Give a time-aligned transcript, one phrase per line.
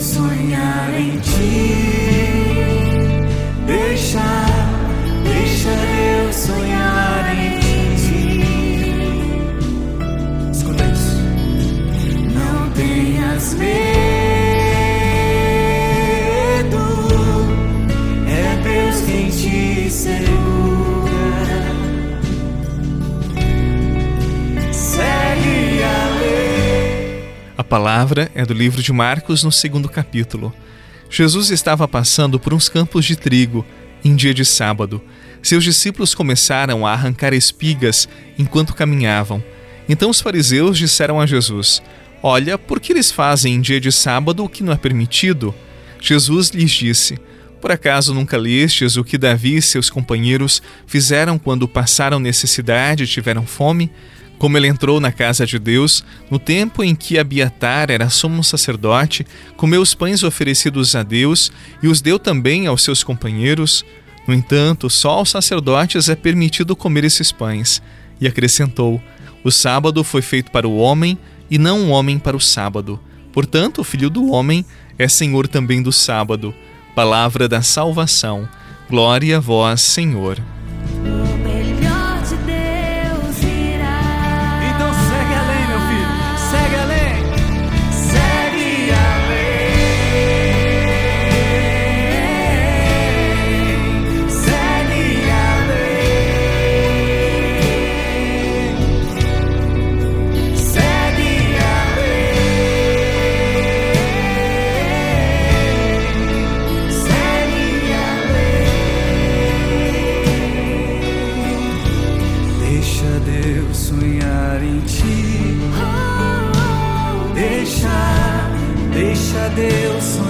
[0.00, 1.76] Sonhar em ti.
[3.66, 4.18] Deixa,
[5.24, 8.40] deixa Deus sonhar em ti.
[10.50, 11.16] Escuta isso.
[12.32, 13.89] Não tenhas medo.
[27.70, 30.52] Palavra é do livro de Marcos, no segundo capítulo.
[31.08, 33.64] Jesus estava passando por uns campos de trigo
[34.04, 35.00] em dia de sábado.
[35.40, 39.40] Seus discípulos começaram a arrancar espigas enquanto caminhavam.
[39.88, 41.80] Então os fariseus disseram a Jesus:
[42.20, 45.54] Olha, por que eles fazem em dia de sábado o que não é permitido?
[46.00, 47.20] Jesus lhes disse:
[47.60, 53.06] Por acaso nunca lestes o que Davi e seus companheiros fizeram quando passaram necessidade e
[53.06, 53.92] tiveram fome?
[54.40, 59.26] Como ele entrou na casa de Deus, no tempo em que Abiatar era sumo sacerdote,
[59.54, 63.84] comeu os pães oferecidos a Deus e os deu também aos seus companheiros.
[64.26, 67.82] No entanto, só aos sacerdotes é permitido comer esses pães.
[68.18, 68.98] E acrescentou:
[69.44, 71.18] O sábado foi feito para o homem
[71.50, 72.98] e não o homem para o sábado.
[73.34, 74.64] Portanto, o filho do homem
[74.98, 76.54] é senhor também do sábado.
[76.94, 78.48] Palavra da salvação.
[78.88, 80.40] Glória a vós, Senhor.
[119.56, 120.29] Deus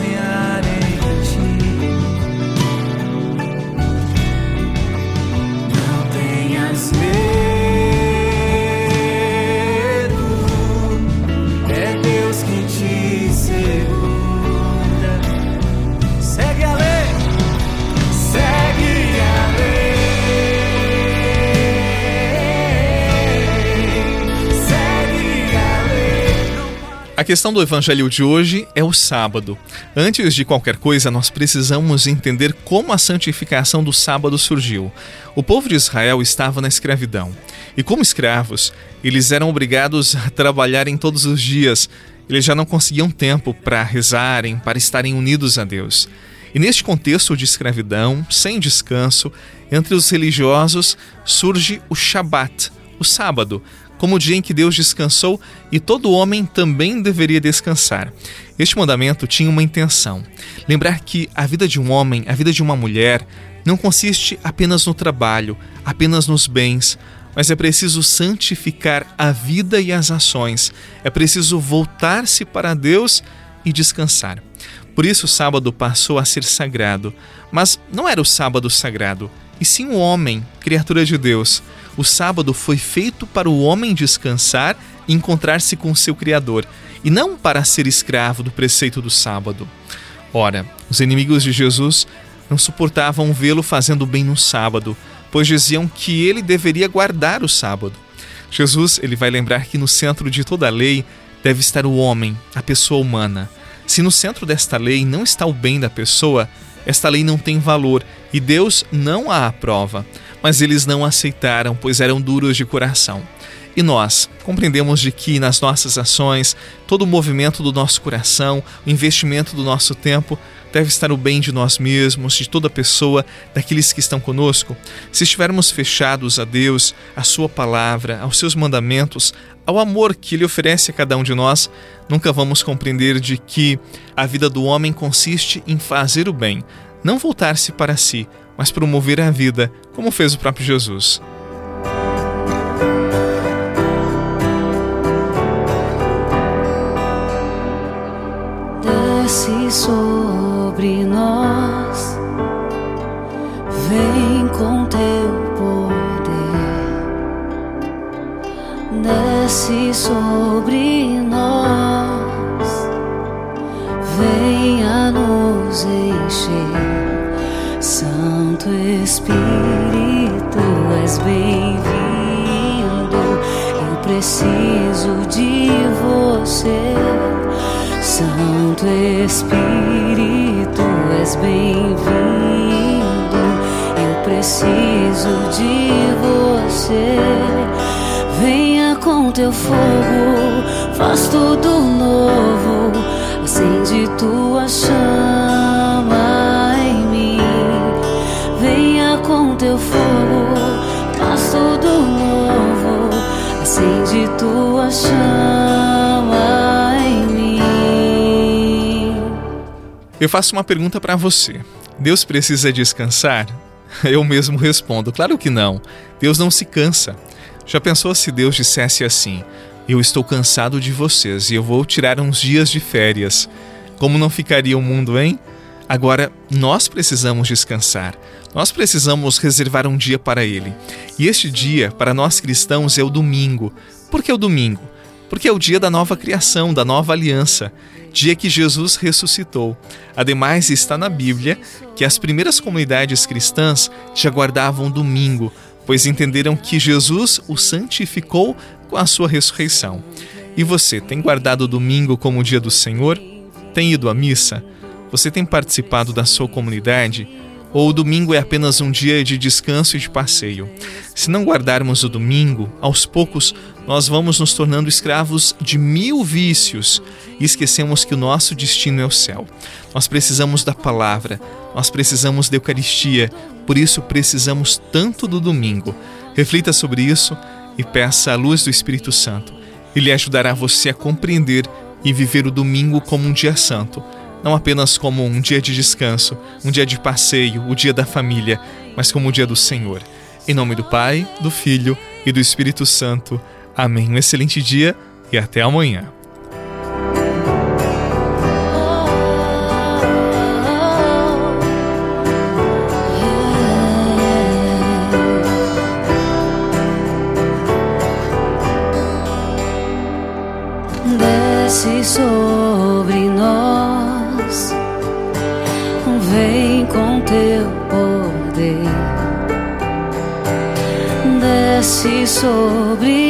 [27.21, 29.59] A questão do evangelho de hoje é o sábado.
[29.95, 34.91] Antes de qualquer coisa, nós precisamos entender como a santificação do sábado surgiu.
[35.37, 37.37] O povo de Israel estava na escravidão.
[37.77, 38.73] E como escravos,
[39.05, 41.91] eles eram obrigados a trabalharem todos os dias.
[42.27, 46.09] Eles já não conseguiam tempo para rezarem, para estarem unidos a Deus.
[46.55, 49.31] E neste contexto de escravidão, sem descanso,
[49.71, 53.63] entre os religiosos surge o Shabat, o sábado,
[54.01, 55.39] como o dia em que Deus descansou
[55.71, 58.11] e todo homem também deveria descansar.
[58.59, 60.25] Este mandamento tinha uma intenção:
[60.67, 63.27] lembrar que a vida de um homem, a vida de uma mulher,
[63.63, 66.99] não consiste apenas no trabalho, apenas nos bens,
[67.37, 70.73] mas é preciso santificar a vida e as ações.
[71.05, 73.23] É preciso voltar-se para Deus
[73.67, 74.43] e descansar.
[74.95, 77.13] Por isso o sábado passou a ser sagrado.
[77.53, 81.63] Mas não era o sábado sagrado, e sim o homem, criatura de Deus.
[81.97, 86.67] O sábado foi feito para o homem descansar e encontrar-se com seu Criador,
[87.03, 89.69] e não para ser escravo do preceito do sábado.
[90.33, 92.07] Ora, os inimigos de Jesus
[92.49, 94.97] não suportavam vê-lo fazendo bem no sábado,
[95.31, 97.95] pois diziam que ele deveria guardar o sábado.
[98.51, 101.05] Jesus, ele vai lembrar que no centro de toda a lei
[101.43, 103.49] deve estar o homem, a pessoa humana.
[103.87, 106.49] Se no centro desta lei não está o bem da pessoa,
[106.85, 110.05] esta lei não tem valor e Deus não a aprova.
[110.43, 113.23] Mas eles não aceitaram, pois eram duros de coração.
[113.77, 116.57] E nós compreendemos de que nas nossas ações,
[116.87, 120.39] todo o movimento do nosso coração, o investimento do nosso tempo,
[120.73, 123.25] deve estar o bem de nós mesmos, de toda pessoa,
[123.55, 124.77] daqueles que estão conosco.
[125.13, 129.33] Se estivermos fechados a Deus, à Sua palavra, aos seus mandamentos,
[129.67, 131.71] ao amor que Ele oferece a cada um de nós,
[132.09, 133.79] nunca vamos compreender de que
[134.17, 136.65] a vida do homem consiste em fazer o bem,
[137.03, 138.29] não voltar-se para si,
[138.61, 141.19] mas promover a vida, como fez o próprio Jesus.
[148.83, 152.19] desce sobre nós,
[153.89, 156.61] vem com teu poder,
[159.03, 162.69] desce sobre nós,
[164.19, 166.91] venha nos encher,
[168.61, 169.39] Santo Espírito,
[171.03, 171.81] és bem-vindo,
[173.81, 175.71] eu preciso de
[176.03, 176.95] você.
[178.03, 178.87] Santo
[179.25, 180.83] Espírito,
[181.19, 181.97] és bem-vindo.
[183.97, 187.17] Eu preciso de você.
[188.43, 190.67] Venha com teu fogo,
[190.99, 192.93] faz tudo novo,
[193.43, 195.30] acende tua chama
[204.11, 206.37] acende tua chama
[206.99, 207.61] em mim.
[210.21, 211.61] Eu faço uma pergunta para você.
[211.99, 213.47] Deus precisa descansar?
[214.03, 215.81] Eu mesmo respondo: claro que não.
[216.21, 217.15] Deus não se cansa.
[217.65, 219.45] Já pensou se Deus dissesse assim:
[219.89, 223.49] Eu estou cansado de vocês e eu vou tirar uns dias de férias?
[223.99, 225.39] Como não ficaria o mundo, hein?
[225.89, 228.15] Agora, nós precisamos descansar.
[228.55, 230.73] Nós precisamos reservar um dia para Ele.
[231.19, 233.73] E este dia, para nós cristãos, é o domingo.
[234.11, 234.83] Por que o domingo?
[235.29, 237.73] Porque é o dia da nova criação, da nova aliança,
[238.13, 239.77] dia que Jesus ressuscitou.
[240.17, 241.57] Ademais, está na Bíblia
[241.95, 245.53] que as primeiras comunidades cristãs já guardavam domingo,
[245.87, 248.57] pois entenderam que Jesus o santificou
[248.89, 250.03] com a sua ressurreição.
[250.57, 253.19] E você tem guardado o domingo como o dia do Senhor?
[253.73, 254.65] Tem ido à missa?
[255.13, 257.29] Você tem participado da sua comunidade?
[257.73, 260.69] Ou o domingo é apenas um dia de descanso e de passeio?
[261.15, 263.55] Se não guardarmos o domingo, aos poucos
[263.91, 267.03] nós vamos nos tornando escravos de mil vícios
[267.41, 269.45] e esquecemos que o nosso destino é o céu.
[269.93, 271.41] Nós precisamos da palavra,
[271.75, 273.33] nós precisamos da Eucaristia,
[273.67, 275.93] por isso precisamos tanto do domingo.
[276.37, 277.37] Reflita sobre isso
[277.77, 279.53] e peça a luz do Espírito Santo.
[279.97, 281.67] Ele ajudará você a compreender
[282.05, 284.01] e viver o domingo como um dia santo
[284.41, 288.59] não apenas como um dia de descanso, um dia de passeio, o dia da família,
[288.97, 290.01] mas como o dia do Senhor.
[290.49, 293.39] Em nome do Pai, do Filho e do Espírito Santo.
[293.77, 294.11] Amém.
[294.11, 294.97] Um excelente dia
[295.33, 296.09] e até amanhã.
[311.19, 314.75] Desce sobre nós,
[316.33, 318.91] vem com teu poder.
[321.41, 323.30] Desce sobre